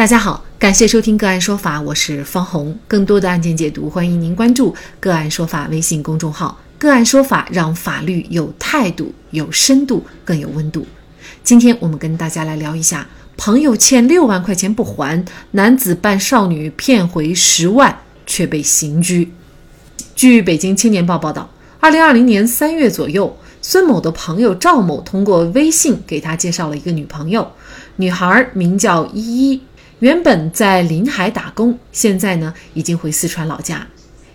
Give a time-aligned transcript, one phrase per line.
[0.00, 2.74] 大家好，感谢收听个案说法，我是方红。
[2.88, 6.58] 更多的案件解读，欢迎您关注个案说法微信公众号。
[6.78, 10.86] 个案说法让法律有态度、有深度、更有温度。
[11.44, 19.30] 今天我们跟大家来聊一下，朋友欠六万块钱不还，男子扮少女骗回十万，却被刑拘。
[20.16, 27.52] 据北京青年报报道，二零二零年三月左右，孙某的朋友赵某通过微信给他介绍了一个女朋友，
[27.96, 29.60] 女孩名叫依依。
[30.00, 33.86] 原本在临海打工，现在呢已经回四川老家。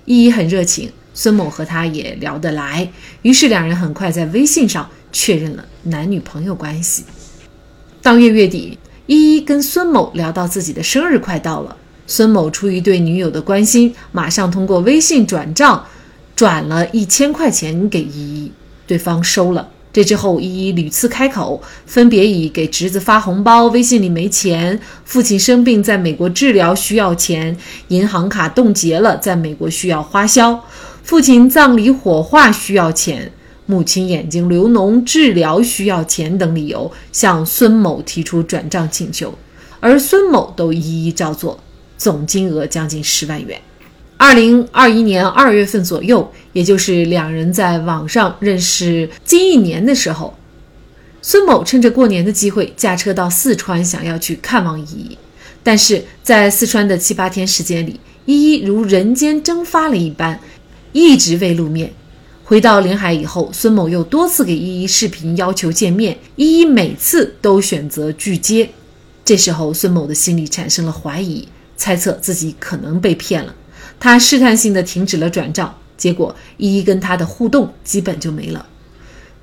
[0.06, 2.88] 依依很热情，孙某和她也聊得来，
[3.24, 7.04] 于是两人很快在微信上确认了男女朋友关系。
[8.04, 11.76] 当月月底，依依跟孙某聊到自己的生日快到了，
[12.06, 15.88] 孙某出于对女友的关心，马上通过微信转账
[16.36, 18.52] 转了一千块钱给依依，
[18.86, 19.72] 对方收了。
[19.96, 27.56] 这之后，依依屡次开口，分别以给侄子发红包、微信里没钱、父亲生病在美国治疗需要钱、
[27.88, 30.62] 银行卡冻结了在美国需要花销、
[31.02, 33.32] 父亲葬礼火化需要钱、
[33.68, 39.34] 母亲眼睛流脓治疗需要钱等理由，向孙某提出转账请求，
[39.80, 41.58] 而孙某都一一照做，
[41.98, 43.62] 总金额将近十万元。
[44.18, 50.34] 二零二一年二月份左右，也就是两人在网上认识近一年的时候，
[51.22, 55.18] 孙某趁着过年的机会驾车到四川，想要去看望依依。
[55.62, 60.40] 但是在四川的七八天时间里，依依如人间蒸发了一般，
[60.94, 61.92] 一直未露面。
[62.46, 68.70] 回到临海以后，孙某又多次给依依视频要求见面，依依每次都选择拒接。
[69.26, 73.54] 这时候，孙某的心里产生了怀疑，猜测自己可能被骗了。
[74.00, 78.66] 他试探性的停止了转账，结果依依跟他的互动基本就没了。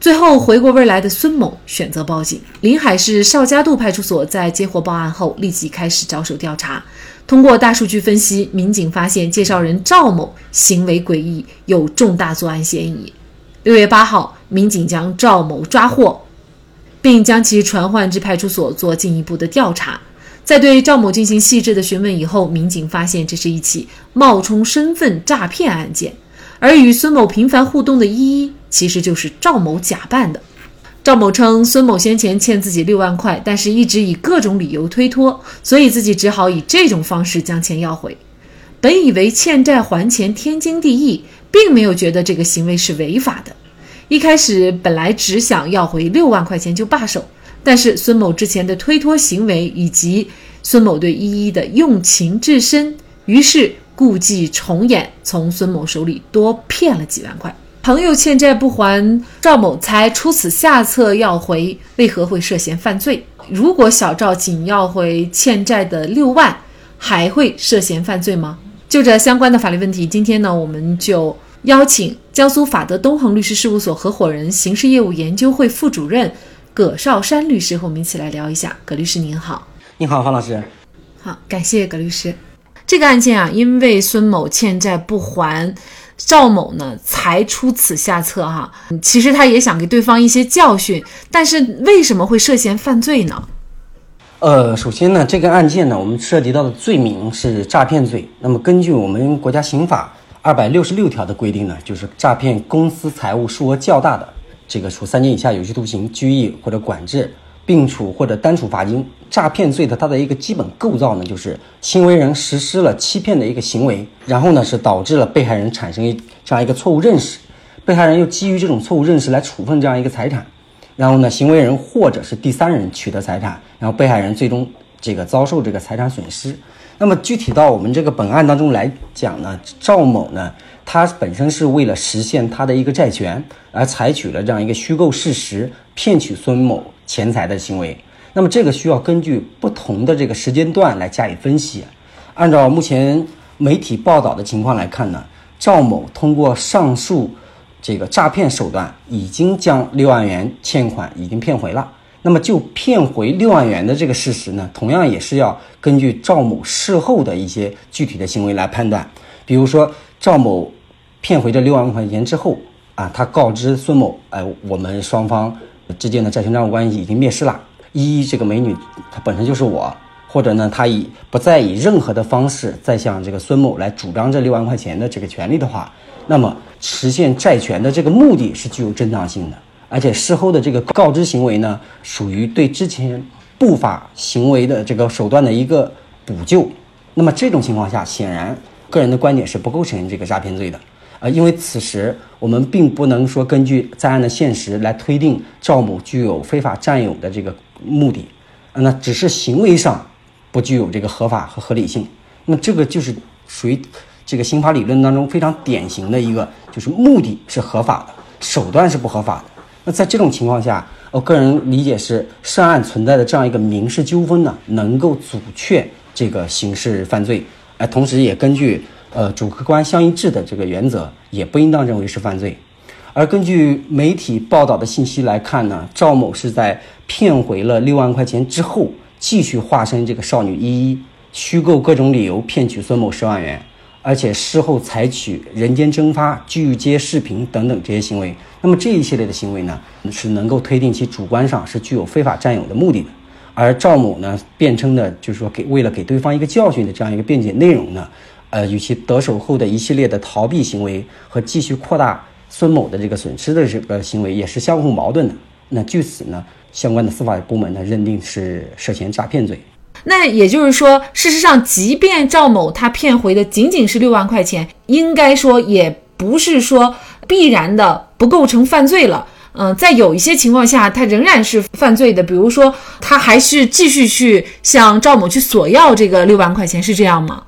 [0.00, 2.41] 最后回过味来的孙某选择报警。
[2.61, 6.83] 临海市邵家渡派出所，在接获报案后，立即开始着手调查。
[7.25, 13.12] 通过大数据分析，民警发现介绍人赵某行为诡异，有重大作案嫌疑。
[13.62, 16.21] 六月八号，民警将赵某抓获，
[17.00, 20.00] 并将其传唤至派出所做进一步的调查。
[20.44, 26.12] 在对赵某进行细致的询问以后，民警发现这是一起冒充身份诈骗案件，
[26.58, 30.42] 而与孙某频繁互动的依依其实就是赵某假扮的。
[31.04, 38.16] 赵某称孙某先前欠自己六万块，但是一直以各种理由推脱，所以自己只好以这种方式将钱要回。
[38.81, 43.54] 本以为欠债还钱天经地义，并没有觉得这个行为是违法的。
[44.08, 47.25] 一开始本来只想要回六万块钱就罢手。
[47.65, 50.28] 但是孙某之前的推脱行为，以及
[50.62, 52.97] 孙某对依依的用情至深，
[53.27, 57.55] 于是故伎重演，从孙某手里多骗了几万块。
[57.83, 63.25] 朋友欠债不还，赵某才出此下策要回，为何会涉嫌犯罪？
[63.49, 66.56] 如果小赵仅要回欠债的六万，
[66.97, 68.59] 还会涉嫌犯罪吗？
[68.89, 76.31] 就这相关的法律问题，今天呢，我们就邀请江苏法德东恒律师事务所合伙人、刑事业务研究会副主任。
[76.75, 78.75] 葛绍山律师和我们一起来聊一下。
[78.84, 79.66] 葛律师您好，
[79.99, 80.62] 你好，方老师。
[81.21, 82.34] 好，感谢葛律师。
[82.87, 85.75] 这个案件啊，因为孙某欠债不还，
[86.16, 88.72] 赵某呢才出此下策哈。
[89.03, 93.49] 其实他也想给对方一些教训，但是为什么会涉嫌犯罪呢？
[94.38, 98.27] 呃，首先呢，这个案件呢，我们涉及到的罪名是诈骗罪。
[98.41, 104.27] 那么根据我们国家刑法二百六十六条的规定呢，就是诈骗公私财物数额较大的。
[104.67, 107.33] 这个处三年以下有期徒刑、拘役或者管制，
[107.67, 109.05] 并处或者单处罚金。
[109.31, 116.05] 诈骗罪的它的一个基本构造呢，就是行为人实施了欺骗的一个行为，然后呢是导致了被害人产生
[116.45, 117.39] 这样一个错误认识，
[117.83, 120.47] 被害人又基于这种错误认识来处分这样一个财产，
[120.97, 124.69] 然后呢行为人或者是第三人取得财产，然后被害人最终
[125.00, 126.55] 这个遭受这个财产损失。
[127.02, 130.54] 那么具体到我们这个本案当中来讲呢，赵某呢。
[130.84, 133.42] 他本身是为了实现他的一个债权
[133.72, 137.98] 而采取了这样一个虚构事实骗取孙某钱财的行为。
[138.34, 141.82] 那么这个需要根据不同的这个时间段来加以分析。
[142.34, 143.26] 按照目前
[143.58, 145.25] 媒体报道的情况来看呢，
[145.58, 147.28] 赵某通过上述
[147.81, 151.90] 这个诈骗手段，已经将六万元欠款已经骗回了。
[152.22, 159.06] 那么就骗回六万元的这个事实呢，同样也是要根据赵某事后的一些具体的行为来判断，
[159.44, 159.92] 比如说。
[160.22, 160.70] 赵某
[161.20, 162.56] 骗回这六万块钱之后
[162.94, 165.52] 啊，他告知孙某，哎，我们双方
[165.98, 167.60] 之间的债权债务关系已经灭失了。
[167.90, 168.72] 一，这个美女
[169.10, 169.92] 她本身就是我，
[170.28, 175.92] 或者呢，他以不再以任何的方式再向这个孙某来主张这六万块钱的这个权利的话，
[176.28, 179.56] 那么实现债权的这个目的是具有正当性的，
[179.93, 183.23] 而且事后的这个告知行为呢，属于对之前
[183.59, 185.93] 不法行为的这个手段的一个
[186.25, 186.67] 补救。
[187.12, 188.56] 那么这种情况下，显然
[188.89, 190.81] 个人的观点是不构成这个诈骗罪的。
[191.21, 197.55] 呃，因为此时我们并不能说根据在案的现实来推定赵某具有非法占有的这个
[197.85, 198.27] 目的，
[198.73, 200.06] 那只是行为上
[200.50, 202.09] 不具有这个合法和合理性。
[202.47, 203.15] 那这个就是
[203.47, 203.79] 属于
[204.25, 209.51] 这个刑法理论当中非常典型的一个，就是目的是合法的，手段是不合法的。
[209.84, 217.44] 那在这种情况下，我个人理解是涉案存在的这样一个民事纠纷呢，能够阻却这个刑事犯罪，
[217.79, 218.84] 呃，同时也根据。
[219.14, 222.56] 呃，主客观相一致的这个原则也不应当认为是犯罪。
[223.12, 230.99] 而根据媒体报道的信息来看呢，赵某是在骗回了六万块钱之后，继续化身这个少女依依，
[231.31, 233.61] 虚构各种理由骗取孙某十万元，
[234.02, 238.34] 而且事后采取人间蒸发、拒接视频等等这些行为。
[238.60, 243.08] 那么这一系列的行为呢，是能够推定其主观上是具有非法占有的目的的。
[243.54, 248.08] 而赵某呢，辩称的就是说给为了给对方一个教训的这样一个辩解内容呢。
[248.50, 255.34] 呃，与其得手后的一系列的逃避行为和继续扩大孙某的这个损失的这个行为也是相互矛盾的。
[255.70, 259.58] 那据此呢，相关的司法部门呢认定是涉嫌诈骗罪。
[260.04, 266.94] 那也就是说，事实上，即便赵某他骗回的仅仅是六万块钱，应该说也不是说
[267.26, 269.26] 必然的不构成犯罪了。
[269.54, 272.22] 嗯，在有一些情况下，他仍然是犯罪的。
[272.22, 277.43] 比如说，他还是继续去向赵某去索要这个六万块钱，是这样吗？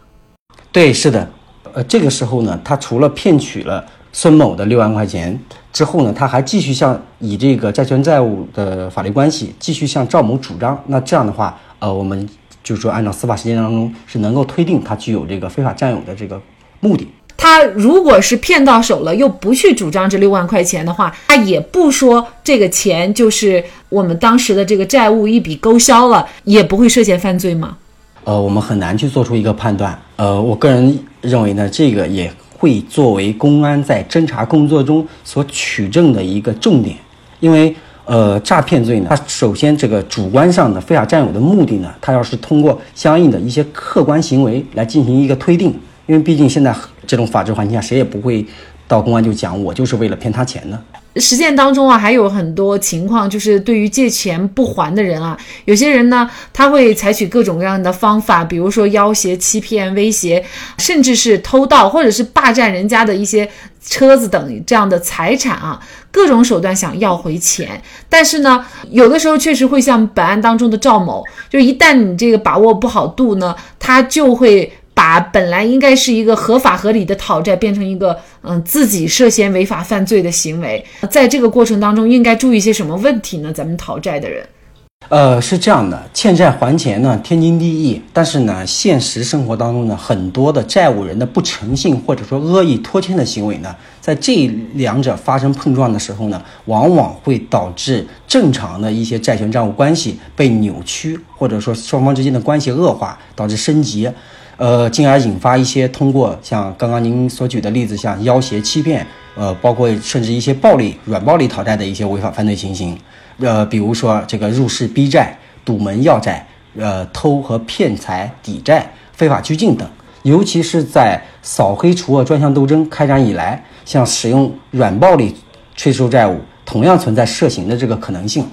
[0.70, 1.26] 对，是的，
[1.72, 5.40] 呃，这个时候呢，他除了骗取了孙某的六万块钱
[5.72, 10.78] 之后呢，他还继续向以这个债权债务的法律关系继续向赵某主张。
[10.88, 12.28] 那这样的话，呃，我们
[12.64, 16.40] 就是说，按照司法实践当中是能够推定他具有这个非法占有的这个
[16.80, 17.06] 目的。
[17.36, 27.76] 他如果是骗到手了，又不去主张这六万块钱的话，他也不说这个钱就是我们当时的这个债务一笔勾销了，也不会涉嫌犯罪吗？
[28.24, 30.00] 呃，我们很难去做出一个判断。
[30.16, 36.96] 呃，我个人认为呢，这个也会作为公安在侦查工作中所取证的一个重点。
[37.40, 45.74] 因为，呃，诈骗罪呢，它首先这个主观上的非法占有的目的呢，它要是通过相应的一些客观行为来进行一个推定。
[46.06, 46.74] 因为毕竟现在
[47.06, 48.44] 这种法治环境下，谁也不会
[48.86, 50.78] 到公安就讲我就是为了骗他钱呢。
[51.16, 60.44] 实践当中啊，还有很多情况，就是对于借钱不还的人啊，有些人呢，他会采取各种各样的方法，比如说要挟、欺骗、威胁，
[60.78, 63.48] 甚至是偷盗，或者是霸占人家的一些
[63.80, 65.80] 车子等这样的财产啊，
[66.10, 67.80] 各种手段想要回钱。
[68.08, 74.72] 但是呢，有的时候确实会像本案当中的赵某，就一旦你这个把握不好度呢，他就会。
[74.94, 83.52] 把本来应该是一个合法合理的讨债，变成一个嗯自己涉嫌违法犯罪的行为，在这个过程当中应该注意些什么问题呢？
[83.52, 84.46] 咱们讨债的人，
[85.08, 104.08] 呃，是这样的，欠债还钱呢天经地义，但是呢，现实生活当中呢，很多的债务人的不诚信或者说恶意拖欠的行为呢，在这两者发生碰撞的时候呢，往往会导致正常的一些债权债务关系被扭曲，或者说双方之间的关系恶化，导致升级。
[104.56, 112.96] 呃，进而引发一些通过像刚刚您所举的例子，像要挟、欺骗，呃，包括甚至一些暴力、软暴力讨债的一些违法犯罪情形，
[113.38, 116.46] 呃，比如说这个入室逼债、堵门要债、
[116.76, 119.88] 呃，偷和骗财抵债、非法拘禁等。
[120.22, 125.34] 尤其是在扫黑除恶专项斗争开展以来，像使用软暴力
[125.76, 128.46] 催收债务，同样存在涉刑的这个可能性。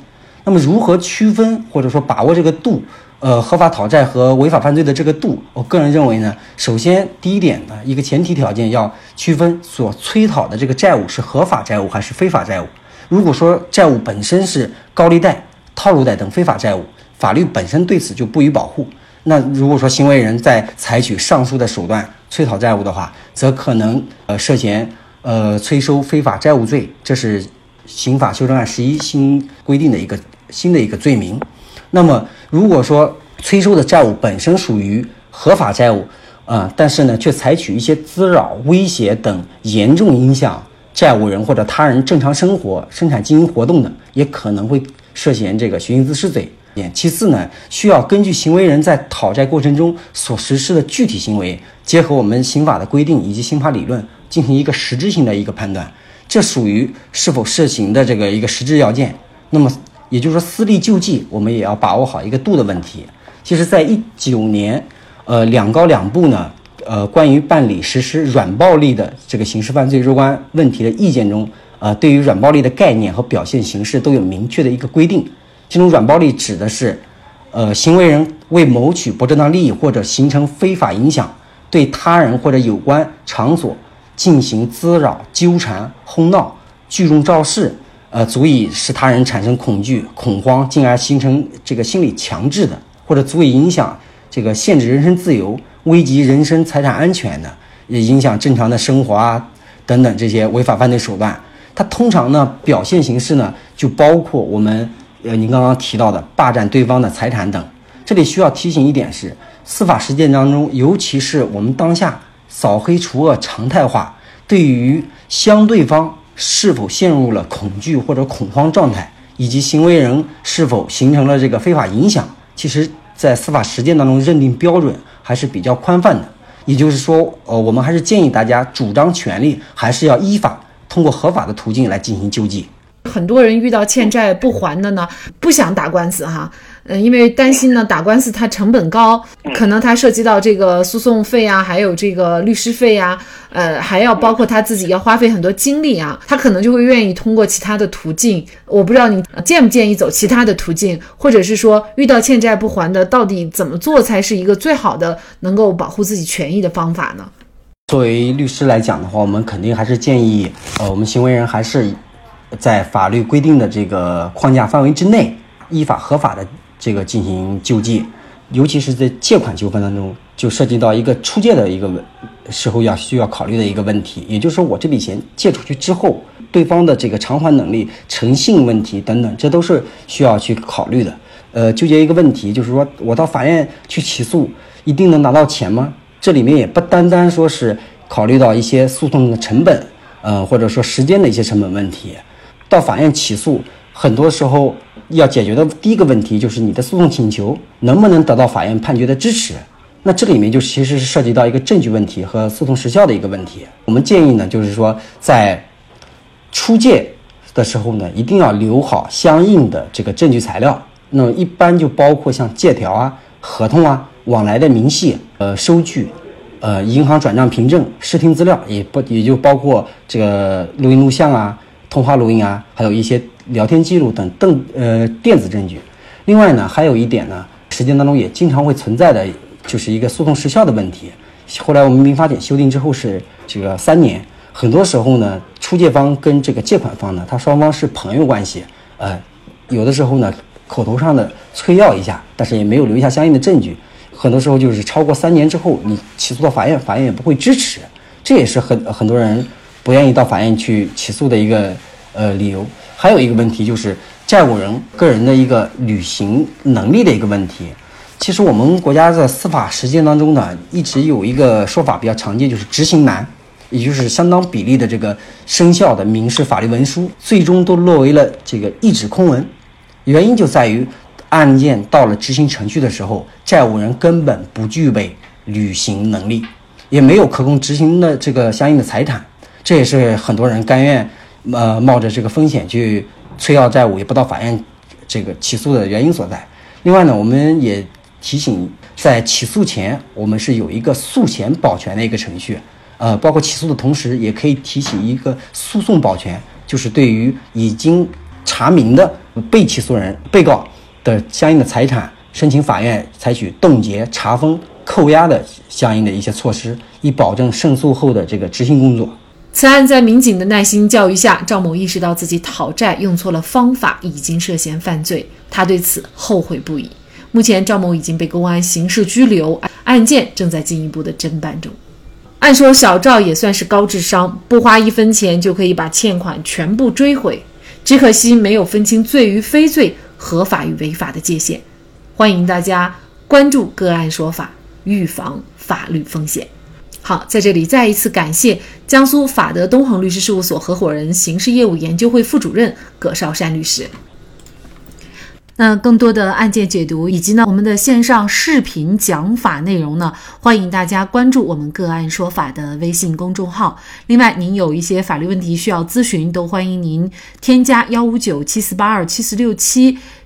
[0.44, 2.84] 那么，如何区分或者说把握这个度？
[3.22, 12.66] 呃，合法讨债和违法犯罪的这个度，我个人认为呢，首先第一点呢，一个前提条件要区分所催讨的这个债务是合法债务还是非法债务。
[13.10, 15.40] 如果说债务本身是高利贷、
[15.76, 16.84] 套路贷等非法债务，
[17.20, 18.88] 法律本身对此就不予保护。
[19.26, 27.46] 那如果说行为人在采取上述的手段催讨债务的话，则可能呃涉嫌呃催收非法债务罪，这是
[27.86, 30.18] 刑法修正案十一新规定的一个
[30.50, 31.40] 新的一个罪名。
[31.94, 36.06] 那么，如果说催收的债务本身属于合法债务，
[36.46, 40.62] 啊，但是呢，却采取一些滋扰、威胁等严重影响
[40.94, 44.82] 债务人或者他人正常生活、生产经营活动的，也可能会
[45.14, 46.50] 涉嫌这个寻衅滋事罪。
[46.94, 55.92] 其次呢，需要根据行为人在讨债过程中所实施的具体行为，结合我们刑法的规定以及刑法理论，进行一个实质性的一个判断，
[56.30, 59.14] 这属于是否涉刑的这个一个实质要件。
[59.50, 59.70] 那么。
[60.12, 63.06] 也就是说，私力救济，我们也要把握好一个度的问题。
[63.44, 64.86] 其实，在一九年，
[65.26, 66.52] 呃，两高两部呢，
[66.86, 71.50] 呃，关于办理实施软暴力的这个刑事犯罪若干问题的意见中，
[71.80, 75.26] 呃，对于软暴力的概念和表现形式都有明确的一个规定。
[75.70, 77.00] 其中，软暴力指的是，
[77.52, 81.34] 呃，行为人为谋取不正当利益或者形成非法影响，
[81.70, 83.74] 对他人或者有关场所
[84.18, 86.54] 进行滋扰、纠缠、哄闹、
[86.90, 87.74] 聚众肇事，
[88.12, 93.98] 呃，足以使他人产生恐惧、恐慌，进而形成这个心理强制的，或者足以影响
[94.30, 97.52] 这个限制人身自由、危及人身财产安全的，
[97.88, 99.50] 也影响正常的生活啊
[99.86, 101.36] 等等这些违法犯罪手段。
[101.74, 104.88] 它通常呢表现形式呢就包括我们。
[105.24, 107.64] 呃，您刚刚提到的霸占对方的财产等，
[108.04, 126.28] 这里需要提醒一点是，司法实践当中，尤其是我们当下扫黑除恶常态化，对于相对方是否陷入了恐惧或者恐慌状态，以及行为人是否形成了这个非法影响，其实，在司法实践当中认定标准还是比较宽泛的。
[126.66, 132.68] 也就是说，呃，我们还是建议大家主张权利，还是要依法通过合法的途径来进行救济。
[133.06, 135.08] 很多人遇到欠债不还的呢，
[135.40, 136.50] 不想打官司哈，
[136.86, 139.24] 嗯，因为担心呢打官司它成本高，
[139.54, 143.18] 可能它涉及到这个诉讼费啊，还有这个律师费呀，
[143.52, 148.46] 呃，还要包括他自己要花费很多精力啊，他可能就会愿意通过其他的途径。
[148.66, 157.26] 我不知道你建不建议走其他的途径，或者是说遇到欠债不还的，到底怎么做才是一个最好的能够保护自己权益的方法呢？
[157.88, 161.92] 作为律师来讲的话，我们肯定还是建议，呃，我们行为人还是。
[162.60, 165.34] 在法律规定的这个框架范围之内，
[165.70, 166.46] 依法合法的
[166.82, 168.04] 这个进行救济，
[168.52, 172.04] 尤其是在借款纠纷当中，就涉及到一个出借的一个问
[172.50, 176.20] 时候要需要考虑的一个问题，也就是说，我这笔钱借出去之后，
[176.52, 181.16] 对方的这个偿还能力、诚信问题等等，这都是需要去考虑的。
[181.54, 184.50] 呃，纠结一个问题，就是说我到法院去起诉，
[184.84, 185.94] 一定能拿到钱吗？
[186.20, 189.86] 这里面也不单单说是考虑到一些诉讼的成本，
[190.24, 192.16] 呃，或者说时间的一些成本问题。
[192.68, 193.62] 到法院起诉，
[193.94, 194.76] 很多时候
[195.10, 199.54] 要解决的第一个问题就是你的诉讼请求能不能得到法院判决的支持。
[200.04, 203.66] 那这里面就其实是涉及到一个证据问题和诉讼时效的一个问题。
[203.86, 205.64] 我们建议呢，就是说在
[206.52, 207.08] 出借
[207.54, 210.82] 的时候呢，一定要留好相应的这个证据材料。
[211.12, 216.10] 那么一般就包括像借条啊、合同啊、往来的明细、呃收据、
[216.62, 221.60] 呃银行转账凭证、视听资料，也不也就包括这个录音录像啊。
[221.90, 225.80] 通话录音啊，还有一些聊天记录等等呃电子证据。
[226.26, 229.26] 另外呢，还有一点呢，实践当中也经常会存在的，
[229.66, 231.12] 就是一个诉讼时效的问题。
[231.60, 238.64] 后来我们民法典修订之后是这个三年，很多时候呢，出借方跟这个借款方呢，他双方是朋友关系，
[238.98, 239.20] 呃，
[239.70, 240.34] 有的时候呢，
[240.68, 243.76] 口头上的催要一下，但是也没有留下相应的证据。
[244.14, 247.82] 很多时候就是超过三年之后，你起诉到法院，法院也不会支持。
[248.24, 249.46] 这也是很很多人。
[249.84, 251.74] 不愿意到法院去起诉的一个
[252.14, 252.64] 呃理由，
[253.02, 257.66] 还有一个问题就是债务人个人的一个履行能力的一个问题。
[258.20, 263.26] 其实我们国家的司法实践当中呢，一直有一个说法比较常见，就是执行难，
[263.72, 265.18] 也就是相当比例的这个
[265.48, 269.44] 生效的民事法律文书，最终都落为了这个一纸空文。
[270.04, 270.88] 原因就在于
[271.30, 275.16] 案件到了执行程序的时候，债务人根本不具备
[275.46, 276.46] 履行能力，
[276.92, 279.26] 也没有可供执行的这个相应的财产。
[279.64, 281.08] 这也是很多人甘愿，
[281.52, 283.06] 呃，冒着这个风险去
[283.38, 284.64] 催要债务，也不到法院
[285.08, 286.48] 这个起诉的原因所在。
[286.84, 287.86] 另外呢，我们也
[288.22, 292.60] 提醒，在起诉前，我们是有一个诉前保全的一个程序，
[292.98, 298.08] 呃，包括起诉的同时，也可以提起一个诉讼保全，就是对于已经
[298.46, 299.12] 查明的
[299.50, 300.64] 被起诉人、被告
[301.04, 309.10] 的相应的财产，申请法院采取冻结、查封、扣押的相应的一些措施，以保证胜诉后的这个执行工作。
[309.54, 316.90] 此案在民警的耐心教育下，赵某意识到自己讨债用错了方法，已经涉嫌犯罪，他对此后悔不已。
[317.32, 321.72] 目前，赵某已经被公安刑事拘留，案件正在进一步的侦办中。
[322.40, 327.44] 按说，小赵也算是高智商，不花一分钱就可以把欠款全部追回，
[327.86, 331.62] 只可惜没有分清罪与非罪、合法与违法的界限。
[332.16, 332.96] 欢迎大家
[333.28, 334.52] 关注个案说法，
[334.86, 336.48] 预防法律风险。
[337.02, 343.88] 好，在这里再一次感谢江苏法德东恒律师事务所合伙人、刑事业务研究会副主任葛绍山律师。
[345.58, 353.78] 那更多的案件解读以及呢我们的线上视频讲法内容呢，欢迎大家关注我们个案说法的微信公众号。
[354.08, 359.98] 另外，您有一些法律问题需要咨询，都欢迎您添加幺五九七四八二七四六七。